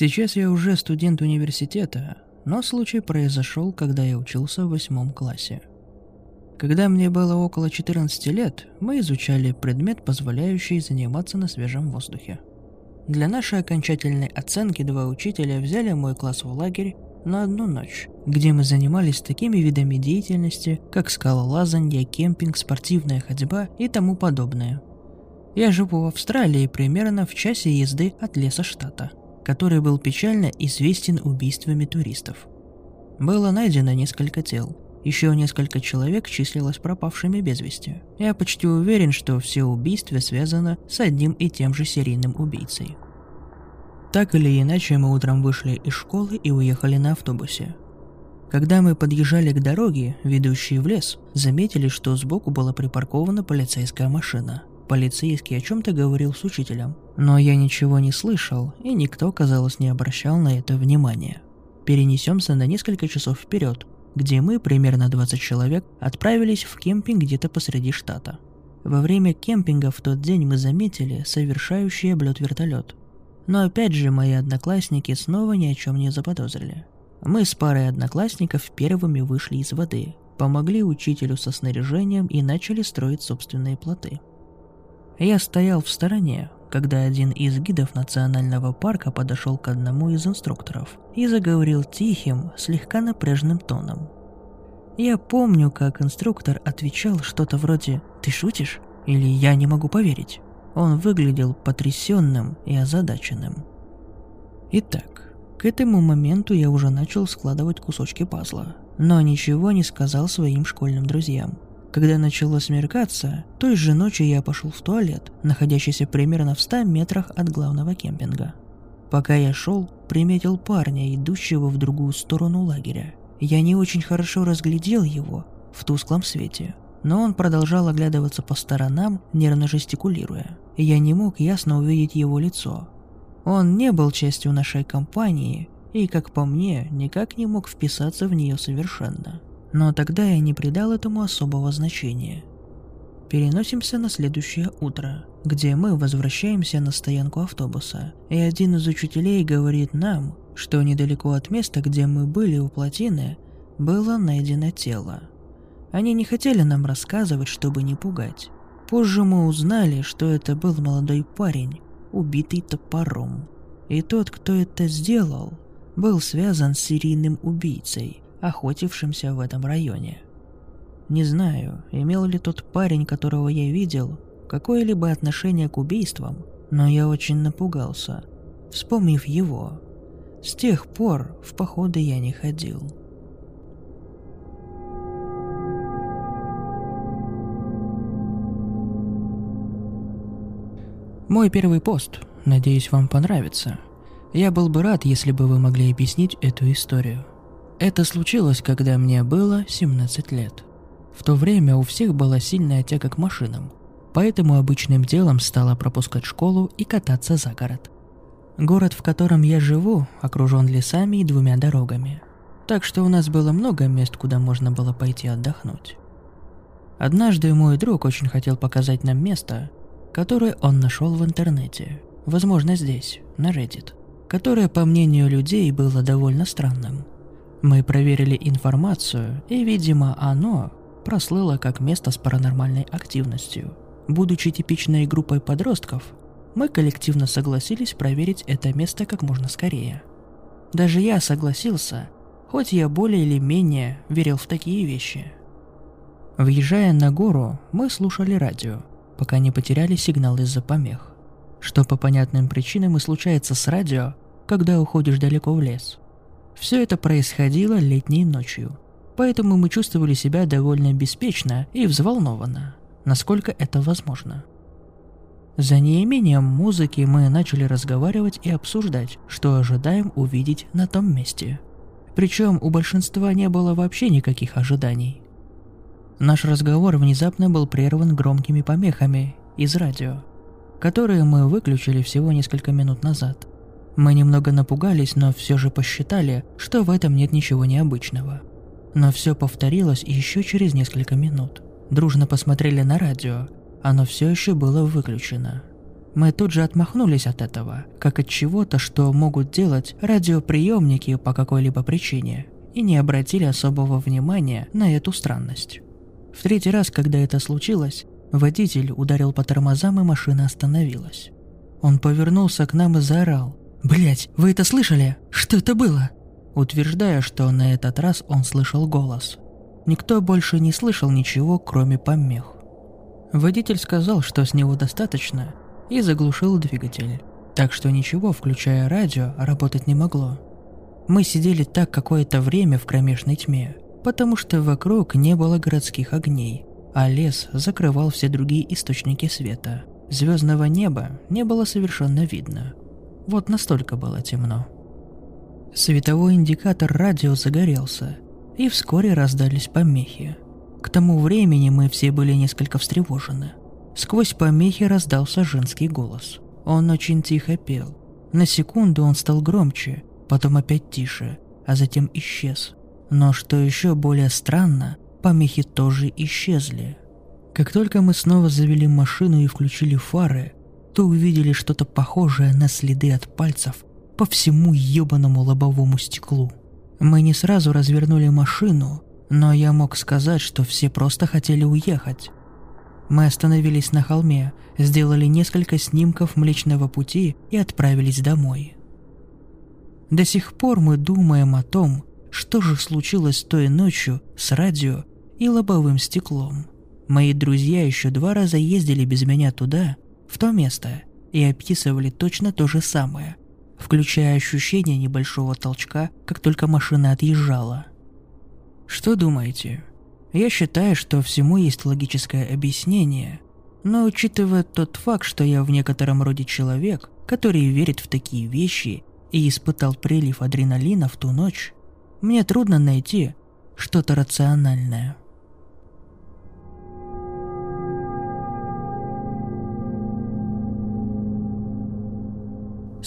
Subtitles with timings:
[0.00, 5.60] Сейчас я уже студент университета, но случай произошел, когда я учился в восьмом классе.
[6.56, 12.38] Когда мне было около 14 лет, мы изучали предмет, позволяющий заниматься на свежем воздухе.
[13.08, 18.52] Для нашей окончательной оценки два учителя взяли мой класс в лагерь на одну ночь, где
[18.52, 24.80] мы занимались такими видами деятельности, как скалолазанье, кемпинг, спортивная ходьба и тому подобное.
[25.56, 29.10] Я живу в Австралии примерно в часе езды от леса штата–
[29.48, 32.46] который был печально известен убийствами туристов.
[33.18, 34.76] Было найдено несколько тел.
[35.04, 38.02] Еще несколько человек числилось пропавшими без вести.
[38.18, 42.98] Я почти уверен, что все убийства связаны с одним и тем же серийным убийцей.
[44.12, 47.74] Так или иначе, мы утром вышли из школы и уехали на автобусе.
[48.50, 54.64] Когда мы подъезжали к дороге, ведущей в лес, заметили, что сбоку была припаркована полицейская машина.
[54.90, 59.88] Полицейский о чем-то говорил с учителем, но я ничего не слышал, и никто, казалось, не
[59.88, 61.42] обращал на это внимания.
[61.84, 67.90] Перенесемся на несколько часов вперед, где мы, примерно 20 человек, отправились в кемпинг где-то посреди
[67.90, 68.38] штата.
[68.84, 72.94] Во время кемпинга в тот день мы заметили совершающий облет вертолет.
[73.48, 76.86] Но опять же мои одноклассники снова ни о чем не заподозрили.
[77.20, 83.22] Мы с парой одноклассников первыми вышли из воды, помогли учителю со снаряжением и начали строить
[83.22, 84.20] собственные плоты.
[85.18, 90.98] Я стоял в стороне, когда один из гидов национального парка подошел к одному из инструкторов
[91.14, 94.08] и заговорил тихим, слегка напряженным тоном.
[94.96, 100.40] Я помню, как инструктор отвечал что-то вроде «Ты шутишь?» или «Я не могу поверить».
[100.74, 103.64] Он выглядел потрясенным и озадаченным.
[104.70, 110.64] Итак, к этому моменту я уже начал складывать кусочки пазла, но ничего не сказал своим
[110.64, 111.58] школьным друзьям–
[111.92, 117.30] когда начало смеркаться, той же ночью я пошел в туалет, находящийся примерно в 100 метрах
[117.34, 118.54] от главного кемпинга.
[119.10, 123.14] Пока я шел, приметил парня, идущего в другую сторону лагеря.
[123.40, 129.20] Я не очень хорошо разглядел его в тусклом свете, но он продолжал оглядываться по сторонам,
[129.32, 130.58] нервно жестикулируя.
[130.76, 132.88] Я не мог ясно увидеть его лицо.
[133.44, 138.34] Он не был частью нашей компании и, как по мне, никак не мог вписаться в
[138.34, 139.40] нее совершенно.
[139.72, 142.44] Но тогда я не придал этому особого значения.
[143.28, 149.92] Переносимся на следующее утро, где мы возвращаемся на стоянку автобуса, и один из учителей говорит
[149.92, 153.36] нам, что недалеко от места, где мы были у плотины,
[153.78, 155.22] было найдено тело.
[155.92, 158.50] Они не хотели нам рассказывать, чтобы не пугать.
[158.88, 161.80] Позже мы узнали, что это был молодой парень,
[162.12, 163.48] убитый топором.
[163.88, 165.52] И тот, кто это сделал,
[165.96, 170.22] был связан с серийным убийцей, охотившимся в этом районе.
[171.08, 174.18] Не знаю, имел ли тот парень, которого я видел,
[174.48, 178.24] какое-либо отношение к убийствам, но я очень напугался,
[178.70, 179.80] вспомнив его.
[180.42, 182.82] С тех пор в походы я не ходил.
[191.28, 192.20] Мой первый пост.
[192.46, 193.78] Надеюсь, вам понравится.
[194.32, 197.26] Я был бы рад, если бы вы могли объяснить эту историю.
[197.80, 200.64] Это случилось, когда мне было 17 лет.
[201.16, 203.70] В то время у всех была сильная тяга к машинам,
[204.12, 207.88] поэтому обычным делом стало пропускать школу и кататься за город.
[208.56, 212.20] Город, в котором я живу, окружен лесами и двумя дорогами.
[212.66, 215.96] Так что у нас было много мест, куда можно было пойти отдохнуть.
[216.98, 219.70] Однажды мой друг очень хотел показать нам место,
[220.12, 223.92] которое он нашел в интернете, возможно здесь, на Reddit,
[224.28, 227.04] которое, по мнению людей, было довольно странным–
[227.62, 230.70] мы проверили информацию, и, видимо, оно
[231.04, 233.76] прослыло как место с паранормальной активностью.
[234.06, 236.02] Будучи типичной группой подростков,
[236.54, 240.02] мы коллективно согласились проверить это место как можно скорее.
[240.72, 242.08] Даже я согласился,
[242.48, 245.32] хоть я более или менее верил в такие вещи.
[246.36, 248.82] Въезжая на гору, мы слушали радио,
[249.16, 251.12] пока не потеряли сигнал из-за помех.
[251.58, 254.14] Что по понятным причинам и случается с радио,
[254.46, 255.98] когда уходишь далеко в лес–
[256.58, 258.78] Все это происходило летней ночью,
[259.16, 264.44] поэтому мы чувствовали себя довольно беспечно и взволнованно, насколько это возможно.
[265.56, 271.58] За неимением музыки мы начали разговаривать и обсуждать, что ожидаем увидеть на том месте.
[272.14, 275.20] Причем у большинства не было вообще никаких ожиданий.
[276.20, 280.22] Наш разговор внезапно был прерван громкими помехами из радио,
[280.78, 283.47] которые мы выключили всего несколько минут назад.
[283.98, 288.42] Мы немного напугались, но все же посчитали, что в этом нет ничего необычного.
[288.94, 291.62] Но все повторилось еще через несколько минут.
[291.90, 293.48] Дружно посмотрели на радио,
[293.82, 295.64] оно все еще было выключено.
[296.14, 301.82] Мы тут же отмахнулись от этого, как от чего-то, что могут делать радиоприемники по какой-либо
[301.82, 305.80] причине, и не обратили особого внимания на эту странность.
[306.32, 311.32] В третий раз, когда это случилось, водитель ударил по тормозам и машина остановилась.
[311.82, 313.58] Он повернулся к нам и заорал.
[313.82, 315.16] «Блять, вы это слышали?
[315.30, 316.10] Что это было?»
[316.54, 319.38] Утверждая, что на этот раз он слышал голос.
[319.86, 322.54] Никто больше не слышал ничего, кроме помех.
[323.32, 325.54] Водитель сказал, что с него достаточно,
[325.90, 327.22] и заглушил двигатель.
[327.54, 330.38] Так что ничего, включая радио, работать не могло.
[331.08, 336.66] Мы сидели так какое-то время в кромешной тьме, потому что вокруг не было городских огней,
[336.94, 339.84] а лес закрывал все другие источники света.
[340.10, 342.74] Звездного неба не было совершенно видно.
[343.28, 344.66] Вот настолько было темно.
[345.72, 348.16] Световой индикатор радио загорелся,
[348.56, 350.36] и вскоре раздались помехи–
[350.80, 353.52] к тому времени мы все были несколько встревожены.
[353.96, 356.38] Сквозь помехи раздался женский голос.
[356.64, 357.96] Он очень тихо пел.
[358.32, 362.74] На секунду он стал громче, потом опять тише, а затем исчез.
[363.10, 366.96] Но что еще более странно, помехи тоже исчезли.
[367.54, 370.52] Как только мы снова завели машину и включили фары,
[370.98, 373.84] то увидели что-то похожее на следы от пальцев
[374.16, 376.50] по всему ебаному лобовому стеклу.
[376.98, 382.32] Мы не сразу развернули машину, но я мог сказать, что все просто хотели уехать.
[383.08, 388.76] Мы остановились на холме, сделали несколько снимков Млечного Пути и отправились домой.
[390.10, 392.02] До сих пор мы думаем о том,
[392.32, 395.04] что же случилось той ночью с радио
[395.38, 396.66] и лобовым стеклом.
[397.06, 399.96] Мои друзья еще два раза ездили без меня туда,
[400.28, 401.02] в то место,
[401.32, 403.36] и описывали точно то же самое,
[403.78, 407.86] включая ощущение небольшого толчка, как только машина отъезжала–
[408.88, 409.84] что думаете?
[410.32, 413.40] Я считаю, что всему есть логическое объяснение,
[413.84, 419.04] но учитывая тот факт, что я в некотором роде человек, который верит в такие вещи
[419.30, 421.74] и испытал прилив адреналина в ту ночь,
[422.22, 423.34] мне трудно найти
[423.76, 425.18] что-то рациональное.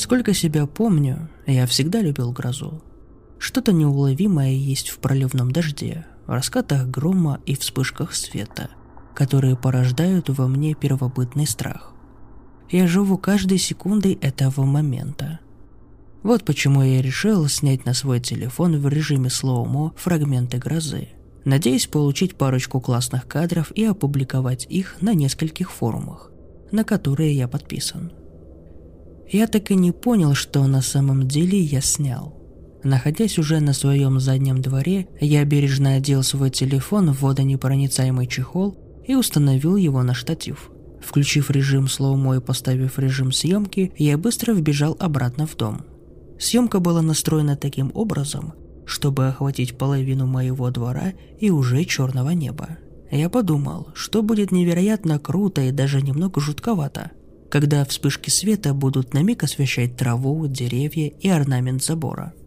[0.01, 2.81] Сколько себя помню, я всегда любил грозу.
[3.38, 8.71] Что-то неуловимое есть в проливном дожде, в раскатах грома и вспышках света,
[9.13, 11.94] которые порождают во мне первобытный страх.
[12.71, 15.39] Я живу каждой секундой этого момента.
[16.24, 21.09] Вот почему я решил снять на свой телефон в режиме slow-mo фрагменты грозы,
[21.45, 26.31] надеясь получить парочку классных кадров и опубликовать их на нескольких форумах,
[26.71, 28.13] на которые я подписан.
[29.31, 32.38] Я так и не понял, что на самом деле я снял–
[32.83, 39.14] Находясь уже на своем заднем дворе, я бережно одел свой телефон в водонепроницаемый чехол и
[39.14, 40.71] установил его на штатив.
[41.00, 45.81] Включив режим slow-mo и поставив режим съемки, я быстро вбежал обратно в дом.
[46.40, 48.54] Съемка была настроена таким образом,
[48.85, 52.78] чтобы охватить половину моего двора и уже черного неба.
[53.11, 57.11] Я подумал, что будет невероятно круто и даже немного жутковато,
[57.51, 62.33] когда вспышки света будут на миг освещать траву, деревья и орнамент забора–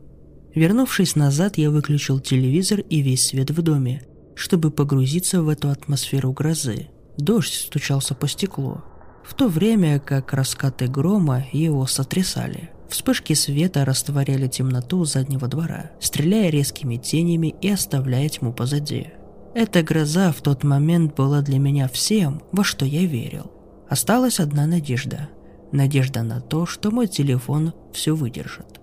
[0.55, 4.03] Вернувшись назад, я выключил телевизор и весь свет в доме,
[4.37, 6.89] чтобы погрузиться в эту атмосферу грозы.
[7.17, 8.83] Дождь стучался по стеклу,
[9.25, 12.71] в то время как раскаты грома его сотрясали.
[12.89, 19.09] Вспышки света растворяли темноту заднего двора, стреляя резкими тенями и оставляя тьму позади.
[19.55, 23.51] Эта гроза в тот момент была для меня всем, во что я верил.
[23.89, 25.29] Осталась одна надежда.
[25.73, 28.81] Надежда на то, что мой телефон все выдержит.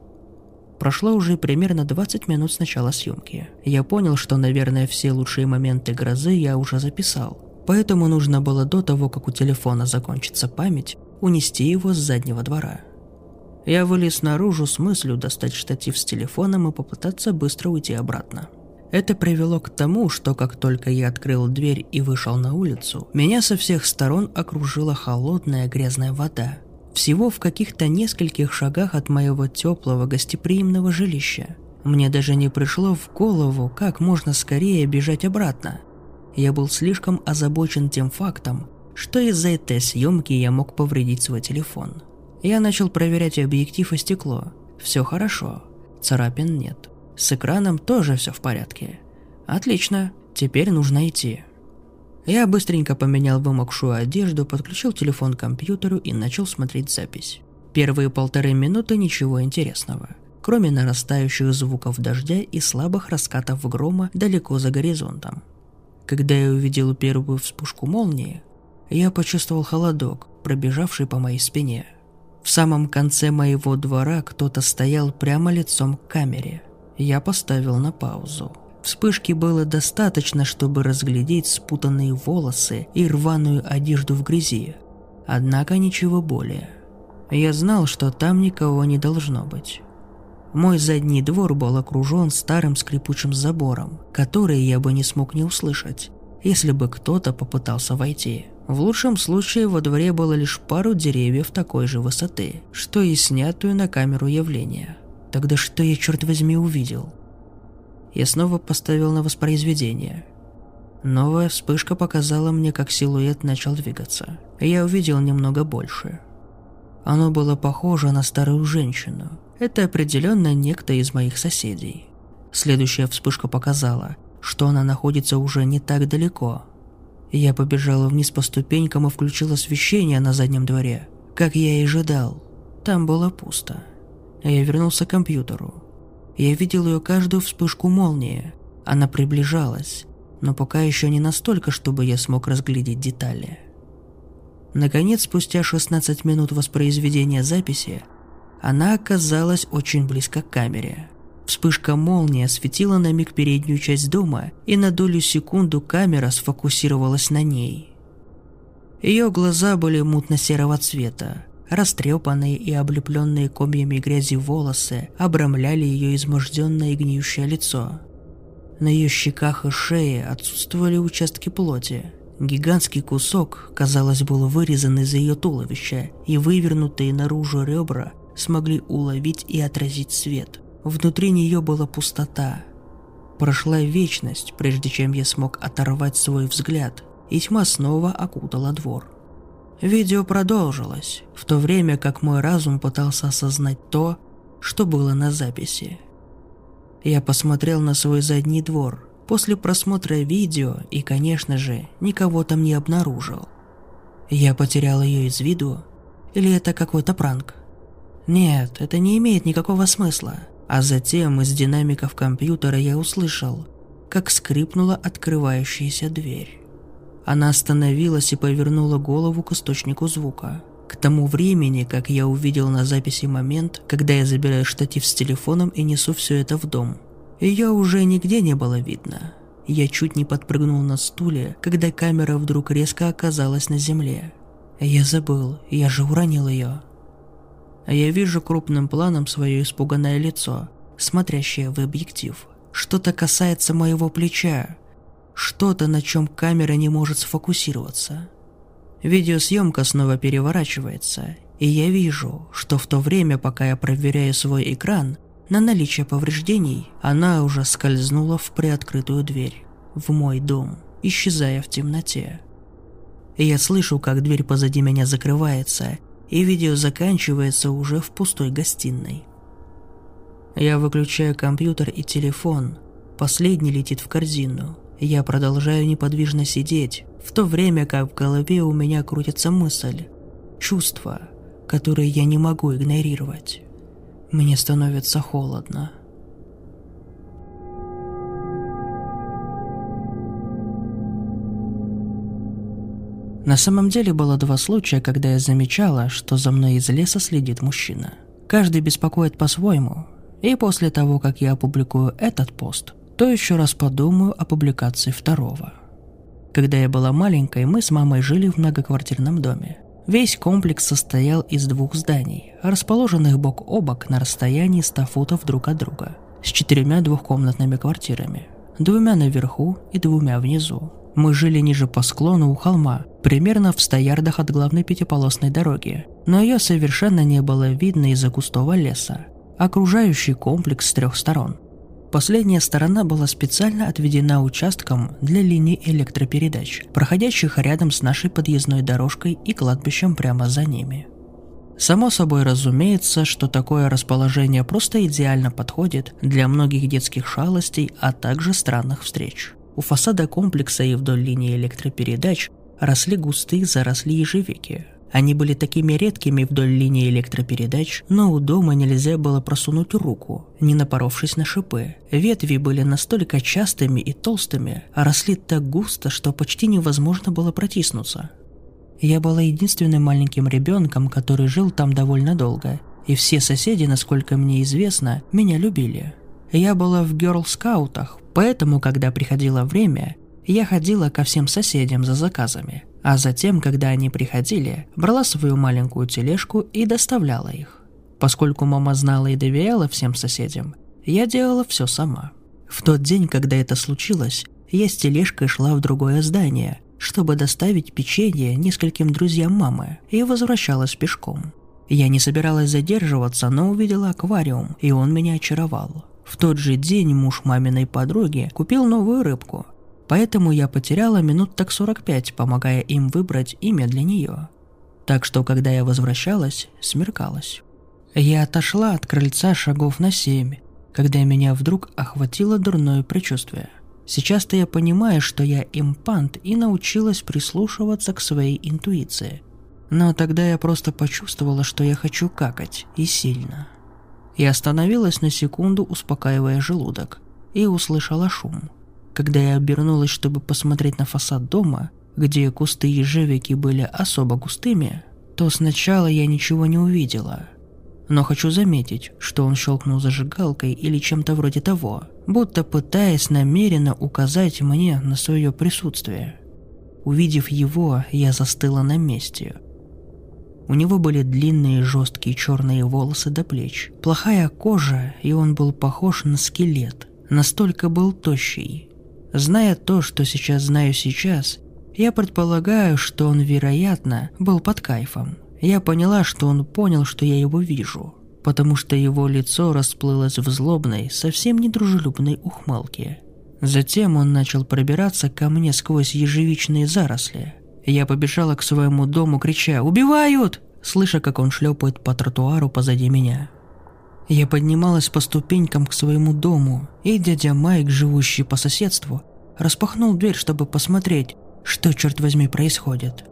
[0.80, 3.50] Прошло уже примерно 20 минут с начала съемки.
[3.64, 7.38] Я понял, что, наверное, все лучшие моменты грозы я уже записал.
[7.68, 12.82] Поэтому нужно было до того, как у телефона закончится память, унести его с заднего двора.
[13.66, 18.50] Я вылез наружу с мыслью достать штатив с телефоном и попытаться быстро уйти обратно.
[18.92, 23.42] Это привело к тому, что как только я открыл дверь и вышел на улицу, меня
[23.42, 26.58] со всех сторон окружила холодная грязная вода–
[26.94, 31.56] всего в каких-то нескольких шагах от моего теплого гостеприимного жилища.
[31.84, 35.82] Мне даже не пришло в голову, как можно скорее бежать обратно.
[36.36, 42.04] Я был слишком озабочен тем фактом, что из-за этой съемки я мог повредить свой телефон.
[42.44, 44.54] Я начал проверять объектив и стекло.
[44.80, 45.64] Все хорошо,
[46.02, 46.91] царапин нет.
[47.16, 49.00] С экраном тоже все в порядке.
[49.46, 51.44] Отлично, теперь нужно идти.
[52.26, 57.42] Я быстренько поменял вымокшую одежду, подключил телефон к компьютеру и начал смотреть запись.
[57.74, 60.10] Первые полторы минуты ничего интересного,
[60.42, 65.42] кроме нарастающих звуков дождя и слабых раскатов грома далеко за горизонтом.
[66.06, 68.44] Когда я увидел первую вспышку молнии,
[68.90, 71.86] я почувствовал холодок, пробежавший по моей спине.
[72.44, 76.62] В самом конце моего двора кто-то стоял прямо лицом к камере.
[77.02, 78.52] Я поставил на паузу.
[78.84, 84.76] Вспышки было достаточно, чтобы разглядеть спутанные волосы и рваную одежду в грязи.
[85.26, 86.70] Однако ничего более.
[87.32, 89.82] Я знал, что там никого не должно быть.
[90.54, 96.12] Мой задний двор был окружен старым скрипучим забором, который я бы не смог не услышать,
[96.44, 98.46] если бы кто-то попытался войти.
[98.68, 103.76] В лучшем случае во дворе было лишь пару деревьев такой же высоты, что и снятую
[103.76, 104.98] на камеру явление.
[105.32, 107.14] Тогда что я, черт возьми, увидел?
[108.14, 110.26] Я снова поставил на воспроизведение.
[111.04, 114.38] Новая вспышка показала мне, как силуэт начал двигаться.
[114.60, 116.20] Я увидел немного больше.
[117.04, 119.40] Оно было похоже на старую женщину.
[119.60, 122.06] Это определенно некто из моих соседей.
[122.52, 126.64] Следующая вспышка показала, что она находится уже не так далеко.
[127.32, 131.08] Я побежала вниз по ступенькам и включила освещение на заднем дворе.
[131.34, 132.44] Как я и ожидал,
[132.84, 133.84] там было пусто.
[134.44, 135.84] Я вернулся к компьютеру.
[136.38, 138.54] Я видел ее каждую вспышку молнии.
[138.86, 140.06] Она приближалась,
[140.42, 143.60] но пока еще не настолько, чтобы я смог разглядеть детали.
[144.74, 148.04] Наконец, спустя 16 минут воспроизведения записи,
[148.62, 151.10] она оказалась очень близко к камере.
[151.46, 157.44] Вспышка молнии осветила на миг переднюю часть дома, и на долю секунду камера сфокусировалась на
[157.44, 157.94] ней.
[159.02, 166.96] Ее глаза были мутно-серого цвета, Растрепанные и облепленные комьями грязи волосы обрамляли ее изможденное и
[166.96, 168.02] гниющее лицо.
[168.82, 172.12] На ее щеках и шее отсутствовали участки плоти.
[172.42, 179.62] Гигантский кусок, казалось, был вырезан из ее туловища, и вывернутые наружу ребра смогли уловить и
[179.62, 180.60] отразить свет.
[180.84, 182.66] Внутри нее была пустота.
[183.40, 189.06] Прошла вечность, прежде чем я смог оторвать свой взгляд, и тьма снова окутала двор.
[189.82, 194.18] Видео продолжилось, в то время как мой разум пытался осознать то,
[194.60, 196.00] что было на записи.
[197.04, 202.74] Я посмотрел на свой задний двор после просмотра видео и, конечно же, никого там не
[202.74, 203.48] обнаружил.
[204.30, 205.84] Я потерял ее из виду?
[206.36, 207.56] Или это какой-то пранк?
[208.28, 210.42] Нет, это не имеет никакого смысла.
[210.68, 213.68] А затем из динамиков компьютера я услышал,
[214.10, 216.61] как скрипнула открывающаяся дверь.
[217.32, 220.62] Она остановилась и повернула голову к источнику звука.
[220.90, 225.70] К тому времени, как я увидел на записи момент, когда я забираю штатив с телефоном
[225.70, 226.98] и несу все это в дом.
[227.40, 229.34] Ее уже нигде не было видно.
[229.66, 234.34] Я чуть не подпрыгнул на стуле, когда камера вдруг резко оказалась на земле.
[234.82, 236.82] Я забыл, я же уронил ее.
[237.86, 242.36] А я вижу крупным планом свое испуганное лицо, смотрящее в объектив.
[242.74, 244.76] Что-то касается моего плеча,
[245.42, 248.30] что-то, на чем камера не может сфокусироваться.
[249.02, 255.18] Видеосъемка снова переворачивается, и я вижу, что в то время, пока я проверяю свой экран
[255.50, 262.40] на наличие повреждений, она уже скользнула в приоткрытую дверь, в мой дом, исчезая в темноте.
[263.36, 265.98] Я слышу, как дверь позади меня закрывается,
[266.30, 269.24] и видео заканчивается уже в пустой гостиной.
[270.56, 272.78] Я выключаю компьютер и телефон,
[273.18, 278.72] последний летит в корзину, я продолжаю неподвижно сидеть, в то время как в голове у
[278.72, 280.04] меня крутится мысль,
[280.60, 281.22] чувство,
[281.68, 283.62] которое я не могу игнорировать.
[284.32, 285.92] Мне становится холодно.
[293.44, 297.62] На самом деле было два случая, когда я замечала, что за мной из леса следит
[297.62, 298.14] мужчина.
[298.48, 300.06] Каждый беспокоит по-своему,
[300.42, 305.74] и после того, как я опубликую этот пост, то еще раз подумаю о публикации второго.
[306.56, 309.78] Когда я была маленькой, мы с мамой жили в многоквартирном доме.
[310.08, 315.68] Весь комплекс состоял из двух зданий, расположенных бок о бок на расстоянии 100 футов друг
[315.68, 318.48] от друга, с четырьмя двухкомнатными квартирами,
[318.80, 320.92] двумя наверху и двумя внизу.
[321.14, 326.08] Мы жили ниже по склону у холма, примерно в 100 ярдах от главной пятиполосной дороги,
[326.26, 329.28] но ее совершенно не было видно из-за густого леса,
[329.60, 331.58] окружающий комплекс с трех сторон–
[332.12, 339.40] Последняя сторона была специально отведена участком для линий электропередач, проходящих рядом с нашей подъездной дорожкой
[339.46, 341.08] и кладбищем прямо за ними.
[341.78, 348.54] Само собой разумеется, что такое расположение просто идеально подходит для многих детских шалостей, а также
[348.54, 349.54] странных встреч.
[349.78, 352.50] У фасада комплекса и вдоль линии электропередач
[352.80, 359.18] росли густые заросли ежевики, они были такими редкими вдоль линии электропередач, но у дома нельзя
[359.18, 361.96] было просунуть руку, не напоровшись на шипы.
[362.12, 368.32] Ветви были настолько частыми и толстыми, а росли так густо, что почти невозможно было протиснуться.
[369.02, 374.62] Я была единственным маленьким ребенком, который жил там довольно долго, и все соседи, насколько мне
[374.62, 376.14] известно, меня любили.
[376.52, 380.16] Я была в герл-скаутах, поэтому, когда приходило время,
[380.46, 386.08] я ходила ко всем соседям за заказами– а затем, когда они приходили, брала свою маленькую
[386.08, 387.82] тележку и доставляла их.
[388.20, 392.32] Поскольку мама знала и доверяла всем соседям, я делала все сама.
[392.68, 397.94] В тот день, когда это случилось, я с тележкой шла в другое здание, чтобы доставить
[397.94, 401.52] печенье нескольким друзьям мамы, и возвращалась пешком.
[401.90, 406.06] Я не собиралась задерживаться, но увидела аквариум, и он меня очаровал.
[406.24, 409.66] В тот же день муж маминой подруги купил новую рыбку,
[410.12, 414.50] Поэтому я потеряла минут так 45, помогая им выбрать имя для нее.
[415.06, 417.62] Так что, когда я возвращалась, смеркалось.
[418.14, 420.56] Я отошла от крыльца шагов на семь,
[420.92, 423.70] когда меня вдруг охватило дурное предчувствие.
[424.06, 429.42] Сейчас-то я понимаю, что я импант и научилась прислушиваться к своей интуиции.
[429.90, 433.70] Но тогда я просто почувствовала, что я хочу какать, и сильно.
[434.36, 437.22] Я остановилась на секунду, успокаивая желудок,
[437.54, 438.64] и услышала шум–
[439.14, 445.04] когда я обернулась, чтобы посмотреть на фасад дома, где кусты ежевики были особо густыми,
[445.36, 447.50] то сначала я ничего не увидела.
[448.10, 454.62] Но хочу заметить, что он щелкнул зажигалкой или чем-то вроде того, будто пытаясь намеренно указать
[454.62, 456.38] мне на свое присутствие.
[457.06, 459.56] Увидев его, я застыла на месте.
[460.68, 466.24] У него были длинные жесткие черные волосы до плеч, плохая кожа, и он был похож
[466.24, 467.08] на скелет.
[467.30, 468.91] Настолько был тощий,
[469.34, 471.60] Зная то, что сейчас знаю сейчас,
[471.96, 475.38] я предполагаю, что он, вероятно, был под кайфом.
[475.62, 480.50] Я поняла, что он понял, что я его вижу, потому что его лицо расплылось в
[480.50, 483.20] злобной, совсем недружелюбной ухмылке.
[483.62, 487.54] Затем он начал пробираться ко мне сквозь ежевичные заросли.
[487.86, 493.50] Я побежала к своему дому, крича «Убивают!», слыша, как он шлепает по тротуару позади меня.
[494.28, 499.22] Я поднималась по ступенькам к своему дому, и дядя Майк, живущий по соседству,
[499.58, 503.26] распахнул дверь, чтобы посмотреть, что, черт возьми, происходит.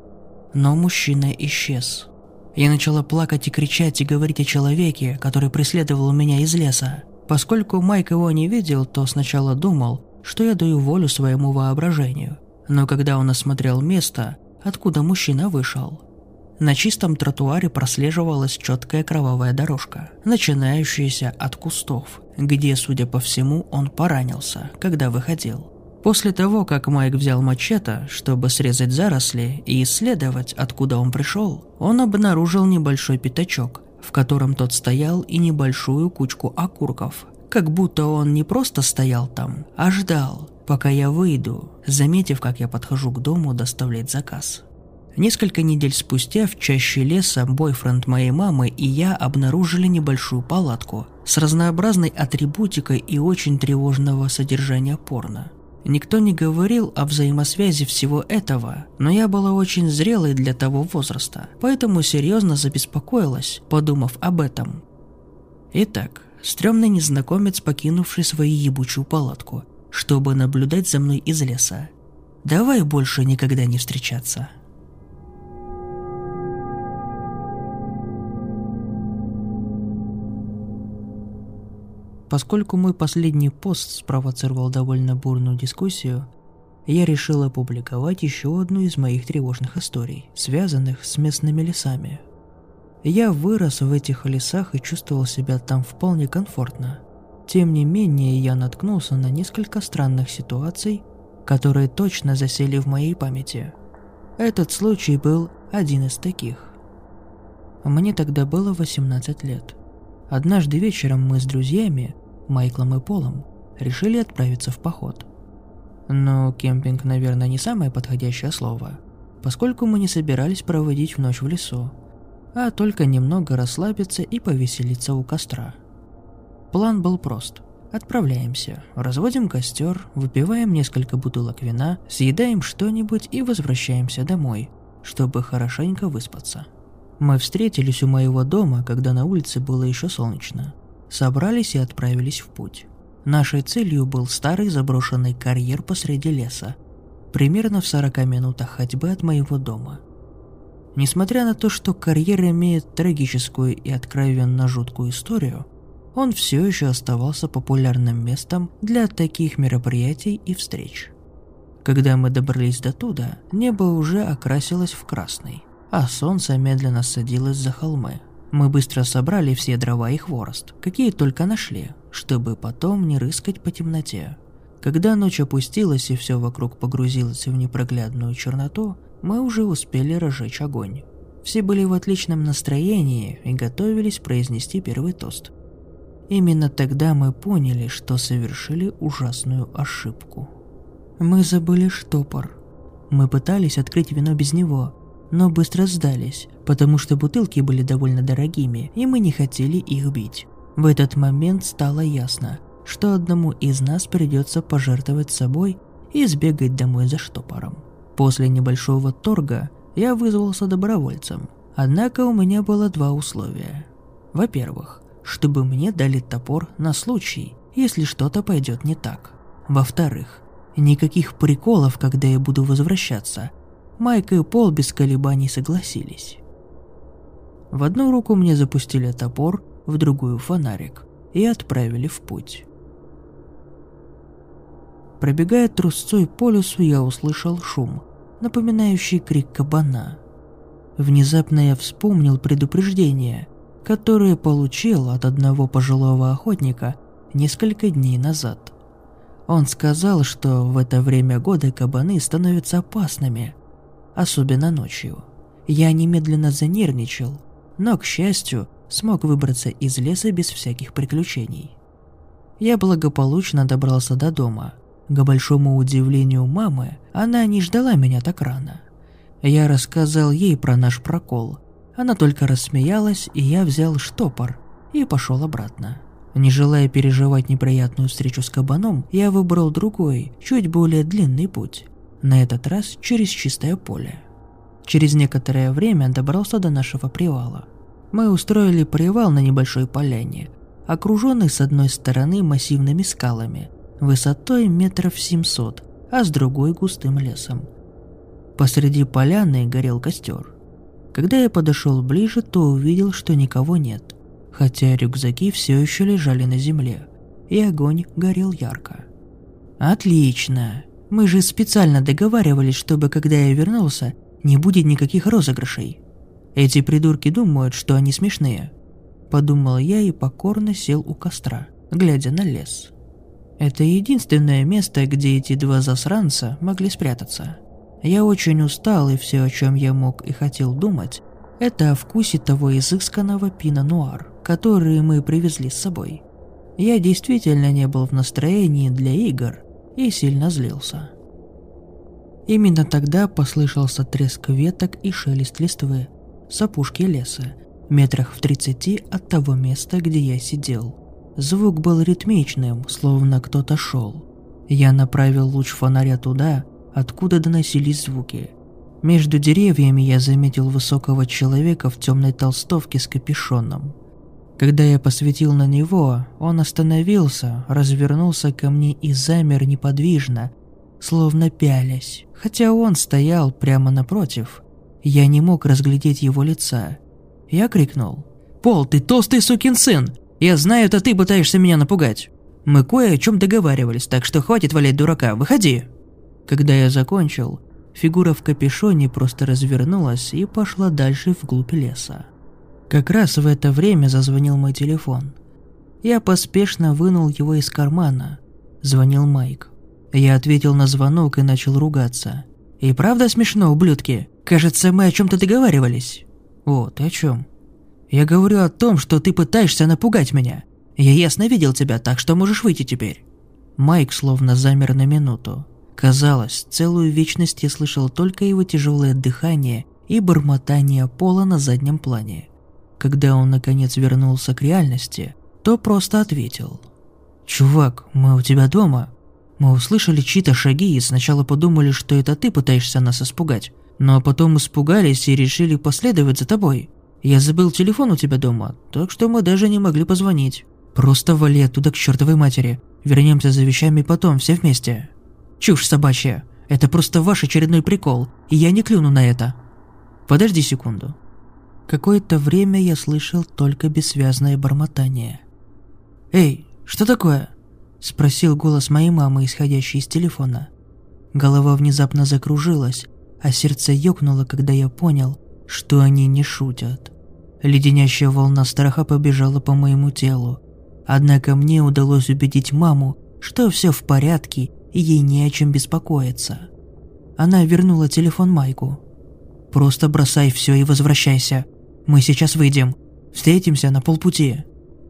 [0.54, 2.08] Но мужчина исчез.
[2.56, 7.04] Я начала плакать и кричать и говорить о человеке, который преследовал меня из леса.
[7.28, 12.38] Поскольку Майк его не видел, то сначала думал, что я даю волю своему воображению.
[12.68, 16.02] Но когда он осмотрел место, откуда мужчина вышел,
[16.60, 23.90] на чистом тротуаре прослеживалась четкая кровавая дорожка, начинающаяся от кустов, где, судя по всему, он
[23.90, 25.72] поранился, когда выходил.
[26.04, 32.00] После того, как Майк взял мачете, чтобы срезать заросли и исследовать, откуда он пришел, он
[32.00, 37.26] обнаружил небольшой пятачок, в котором тот стоял и небольшую кучку окурков.
[37.50, 42.68] Как будто он не просто стоял там, а ждал, пока я выйду, заметив, как я
[42.68, 44.64] подхожу к дому доставлять заказ.
[45.20, 51.38] Несколько недель спустя в чаще леса бойфренд моей мамы и я обнаружили небольшую палатку с
[51.38, 55.52] разнообразной атрибутикой и очень тревожного содержания порно.
[55.84, 61.50] Никто не говорил о взаимосвязи всего этого, но я была очень зрелой для того возраста,
[61.60, 64.84] поэтому серьезно забеспокоилась, подумав об этом.
[65.74, 71.90] Итак, стрёмный незнакомец, покинувший свою ебучую палатку, чтобы наблюдать за мной из леса.
[72.46, 74.48] Давай больше никогда не встречаться.
[82.30, 86.28] Поскольку мой последний пост спровоцировал довольно бурную дискуссию,
[86.86, 92.20] я решил опубликовать еще одну из моих тревожных историй, связанных с местными лесами.
[93.04, 97.00] Я вырос в этих лесах и чувствовал себя там вполне комфортно.
[97.48, 101.02] Тем не менее, я наткнулся на несколько странных ситуаций,
[101.46, 103.74] которые точно засели в моей памяти.
[104.38, 106.58] Этот случай был один из таких.
[107.84, 109.76] Мне тогда было 18 лет.
[110.30, 112.16] Однажды вечером мы с друзьями,
[112.48, 113.46] Майклом и Полом,
[113.80, 115.26] решили отправиться в поход.
[116.08, 119.00] Но кемпинг, наверное, не самое подходящее слово,
[119.42, 121.92] поскольку мы не собирались проводить ночь в лесу,
[122.54, 125.74] а только немного расслабиться и повеселиться у костра.
[126.72, 127.62] План был прост.
[127.92, 134.70] Отправляемся, разводим костер, выпиваем несколько бутылок вина, съедаем что-нибудь и возвращаемся домой,
[135.02, 136.68] чтобы хорошенько выспаться.
[137.20, 140.74] Мы встретились у моего дома, когда на улице было еще солнечно.
[141.10, 142.86] Собрались и отправились в путь.
[143.26, 146.78] Нашей целью был старый заброшенный карьер посреди леса,
[147.34, 150.00] примерно в 40 минутах ходьбы от моего дома.
[150.96, 155.66] Несмотря на то, что карьер имеет трагическую и откровенно жуткую историю,
[156.16, 161.12] он все еще оставался популярным местом для таких мероприятий и встреч.
[161.84, 167.72] Когда мы добрались до туда, небо уже окрасилось в красный, а солнце медленно садилось за
[167.72, 168.22] холмы.
[168.52, 173.72] Мы быстро собрали все дрова и хворост, какие только нашли, чтобы потом не рыскать по
[173.72, 174.38] темноте.
[174.82, 181.04] Когда ночь опустилась и все вокруг погрузилось в непроглядную черноту, мы уже успели разжечь огонь.
[181.44, 185.52] Все были в отличном настроении и готовились произнести первый тост.
[186.30, 190.50] Именно тогда мы поняли, что совершили ужасную ошибку.
[191.20, 192.56] Мы забыли штопор.
[193.10, 194.94] Мы пытались открыть вино без него,
[195.32, 200.48] но быстро сдались, потому что бутылки были довольно дорогими, и мы не хотели их бить.
[200.76, 205.78] В этот момент стало ясно, что одному из нас придется пожертвовать собой
[206.14, 207.78] и сбегать домой за штопором.
[208.16, 213.86] После небольшого торга я вызвался добровольцем, однако у меня было два условия.
[214.34, 219.34] Во-первых, чтобы мне дали топор на случай, если что-то пойдет не так.
[219.68, 220.42] Во-вторых,
[220.76, 223.52] никаких приколов, когда я буду возвращаться.
[224.00, 226.38] Майк и Пол без колебаний согласились.
[227.70, 232.66] В одну руку мне запустили топор, в другую фонарик и отправили в путь.
[235.20, 238.02] Пробегая трусцой по лесу, я услышал шум,
[238.40, 240.18] напоминающий крик кабана.
[240.98, 243.50] Внезапно я вспомнил предупреждение,
[243.84, 246.96] которое получил от одного пожилого охотника
[247.34, 248.72] несколько дней назад.
[249.48, 253.56] Он сказал, что в это время года кабаны становятся опасными,
[254.16, 255.24] особенно ночью.
[255.68, 257.40] Я немедленно занервничал,
[257.78, 261.72] но, к счастью, смог выбраться из леса без всяких приключений.
[262.60, 264.74] Я благополучно добрался до дома–
[265.10, 268.82] к большому удивлению мамы, она не ждала меня так рано.
[269.42, 271.58] Я рассказал ей про наш прокол.
[271.96, 274.60] Она только рассмеялась, и я взял штопор
[274.94, 276.00] и пошел обратно.
[276.36, 281.86] Не желая переживать неприятную встречу с кабаном, я выбрал другой, чуть более длинный путь.
[282.22, 284.20] На этот раз через чистое поле.
[284.86, 287.66] Через некоторое время добрался до нашего привала.
[288.12, 290.50] Мы устроили привал на небольшой поляне,
[290.88, 297.68] окруженный с одной стороны массивными скалами, высотой метров 700, а с другой густым лесом.
[298.58, 300.54] Посреди поляны горел костер.
[301.14, 304.16] Когда я подошел ближе, то увидел, что никого нет,
[304.52, 307.08] хотя рюкзаки все еще лежали на земле,
[307.48, 309.06] и огонь горел ярко.
[309.80, 310.84] «Отлично!
[311.10, 316.02] Мы же специально договаривались, чтобы, когда я вернулся, не будет никаких розыгрышей.
[316.56, 318.72] Эти придурки думают, что они смешные»,—
[319.32, 322.92] подумал я и покорно сел у костра, глядя на лес.
[323.60, 327.58] Это единственное место, где эти два засранца могли спрятаться.
[328.02, 331.22] Я очень устал, и все, о чем я мог и хотел думать,
[331.60, 336.24] это о вкусе того изысканного пино-нуар, который мы привезли с собой.
[336.78, 339.60] Я действительно не был в настроении для игр
[340.00, 341.10] и сильно злился.
[342.48, 346.08] Именно тогда послышался треск веток и шелест листвы
[346.50, 347.54] с опушки леса,
[347.90, 350.96] метрах в тридцати от того места, где я сидел.
[351.36, 354.26] Звук был ритмичным, словно кто-то шел.
[354.70, 358.52] Я направил луч фонаря туда, откуда доносились звуки.
[359.02, 363.94] Между деревьями я заметил высокого человека в темной толстовке с капюшоном.
[364.60, 370.52] Когда я посветил на него, он остановился, развернулся ко мне и замер неподвижно,
[371.00, 374.62] словно пялясь, хотя он стоял прямо напротив.
[375.02, 376.98] Я не мог разглядеть его лица.
[377.50, 378.26] Я крикнул.
[378.62, 380.10] «Пол, ты толстый сукин сын!
[380.42, 382.30] Я знаю, это ты пытаешься меня напугать.
[382.66, 385.86] Мы кое о чем договаривались, так что хватит валять дурака, выходи!»
[386.46, 387.62] Когда я закончил,
[387.94, 392.26] фигура в капюшоне просто развернулась и пошла дальше вглубь леса.
[392.90, 395.34] Как раз в это время зазвонил мой телефон.
[396.02, 398.40] Я поспешно вынул его из кармана.
[398.82, 399.70] Звонил Майк.
[400.12, 402.46] Я ответил на звонок и начал ругаться.
[402.80, 404.30] «И правда смешно, ублюдки?
[404.44, 406.26] Кажется, мы о чем-то договаривались».
[406.66, 407.46] «Вот, о чем?»
[408.10, 410.64] Я говорю о том, что ты пытаешься напугать меня.
[410.98, 413.24] Я ясно видел тебя, так что можешь выйти теперь».
[413.78, 415.66] Майк словно замер на минуту.
[415.96, 422.49] Казалось, целую вечность я слышал только его тяжелое дыхание и бормотание пола на заднем плане.
[423.00, 425.34] Когда он наконец вернулся к реальности,
[425.64, 426.82] то просто ответил.
[427.48, 429.10] «Чувак, мы у тебя дома?»
[429.58, 433.74] Мы услышали чьи-то шаги и сначала подумали, что это ты пытаешься нас испугать.
[434.00, 436.90] Но потом испугались и решили последовать за тобой.
[437.24, 440.66] Я забыл телефон у тебя дома, так что мы даже не могли позвонить.
[440.96, 442.80] Просто вали оттуда к чертовой матери.
[443.04, 445.10] Вернемся за вещами потом, все вместе.
[445.60, 446.44] Чушь собачья.
[446.70, 449.56] Это просто ваш очередной прикол, и я не клюну на это.
[450.28, 451.16] Подожди секунду.
[451.90, 455.40] Какое-то время я слышал только бессвязное бормотание.
[456.32, 457.50] «Эй, что такое?»–
[458.00, 460.70] спросил голос моей мамы, исходящий из телефона.
[461.34, 463.08] Голова внезапно закружилась,
[463.42, 467.12] а сердце ёкнуло, когда я понял, что они не шутят.
[467.64, 470.60] Леденящая волна страха побежала по моему телу.
[471.08, 476.70] Однако мне удалось убедить маму, что все в порядке и ей не о чем беспокоиться.
[477.36, 479.00] Она вернула телефон Майку.
[479.74, 481.66] «Просто бросай все и возвращайся.
[482.10, 482.96] Мы сейчас выйдем.
[483.36, 484.64] Встретимся на полпути.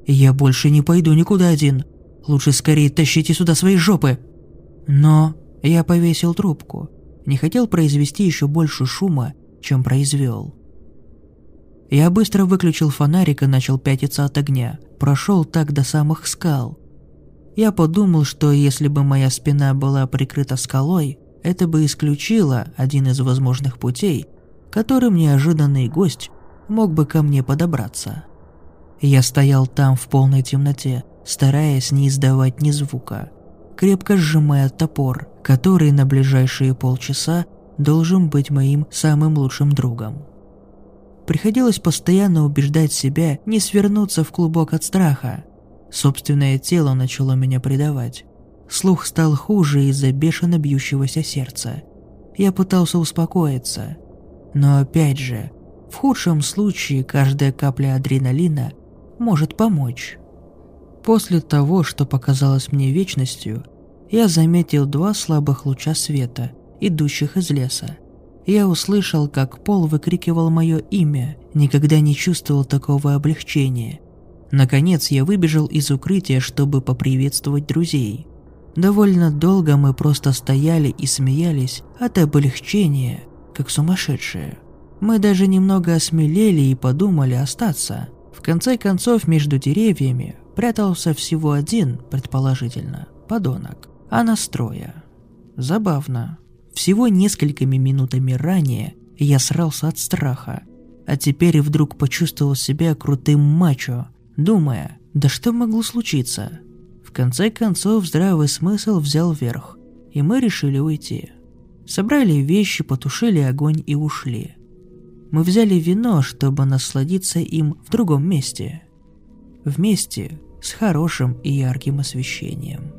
[0.05, 1.85] Я больше не пойду никуда один.
[2.27, 4.19] Лучше скорее тащите сюда свои жопы.
[4.85, 5.33] Но
[5.63, 6.89] я повесил трубку.
[7.25, 9.31] Не хотел произвести еще больше шума,
[9.61, 10.53] чем произвел.
[11.89, 14.77] Я быстро выключил фонарик и начал пятиться от огня.
[14.99, 16.77] Прошел так до самых скал.
[17.55, 23.21] Я подумал, что если бы моя спина была прикрыта скалой, это бы исключило один из
[23.21, 24.25] возможных путей,
[24.69, 26.29] которым неожиданный гость
[26.69, 28.23] мог бы ко мне подобраться.
[29.01, 33.29] Я стоял там в полной темноте, стараясь не издавать ни звука,
[33.77, 37.45] крепко сжимая топор, который на ближайшие полчаса
[37.77, 40.25] должен быть моим самым лучшим другом.
[41.25, 45.45] Приходилось постоянно убеждать себя не свернуться в клубок от страха.
[45.91, 48.25] Собственное тело начало меня предавать.
[48.67, 51.83] Слух стал хуже из-за бешено бьющегося сердца.
[52.35, 53.97] Я пытался успокоиться.
[54.53, 55.51] Но опять же,
[55.89, 58.73] в худшем случае каждая капля адреналина
[59.17, 60.17] может помочь.
[61.03, 63.63] После того, что показалось мне вечностью,
[64.11, 67.97] я заметил два слабых луча света, идущих из леса.
[68.45, 73.99] Я услышал, как Пол выкрикивал мое имя, никогда не чувствовал такого облегчения.
[74.51, 78.25] Наконец я выбежал из укрытия, чтобы поприветствовать друзей.
[78.75, 83.23] Довольно долго мы просто стояли и смеялись от облегчения,
[83.53, 84.57] как сумасшедшие.
[84.99, 88.09] Мы даже немного осмелели и подумали остаться.
[88.33, 95.03] В конце концов, между деревьями прятался всего один, предположительно, подонок, а настроя.
[95.55, 96.37] Забавно.
[96.73, 100.63] Всего несколькими минутами ранее я срался от страха,
[101.05, 104.07] а теперь вдруг почувствовал себя крутым мачо,
[104.37, 106.59] думая, да что могло случиться?
[107.03, 109.77] В конце концов, здравый смысл взял верх,
[110.11, 111.31] и мы решили уйти.
[111.87, 114.55] Собрали вещи, потушили огонь и ушли.
[115.31, 118.83] Мы взяли вино, чтобы насладиться им в другом месте.
[119.63, 122.98] Вместе с хорошим и ярким освещением.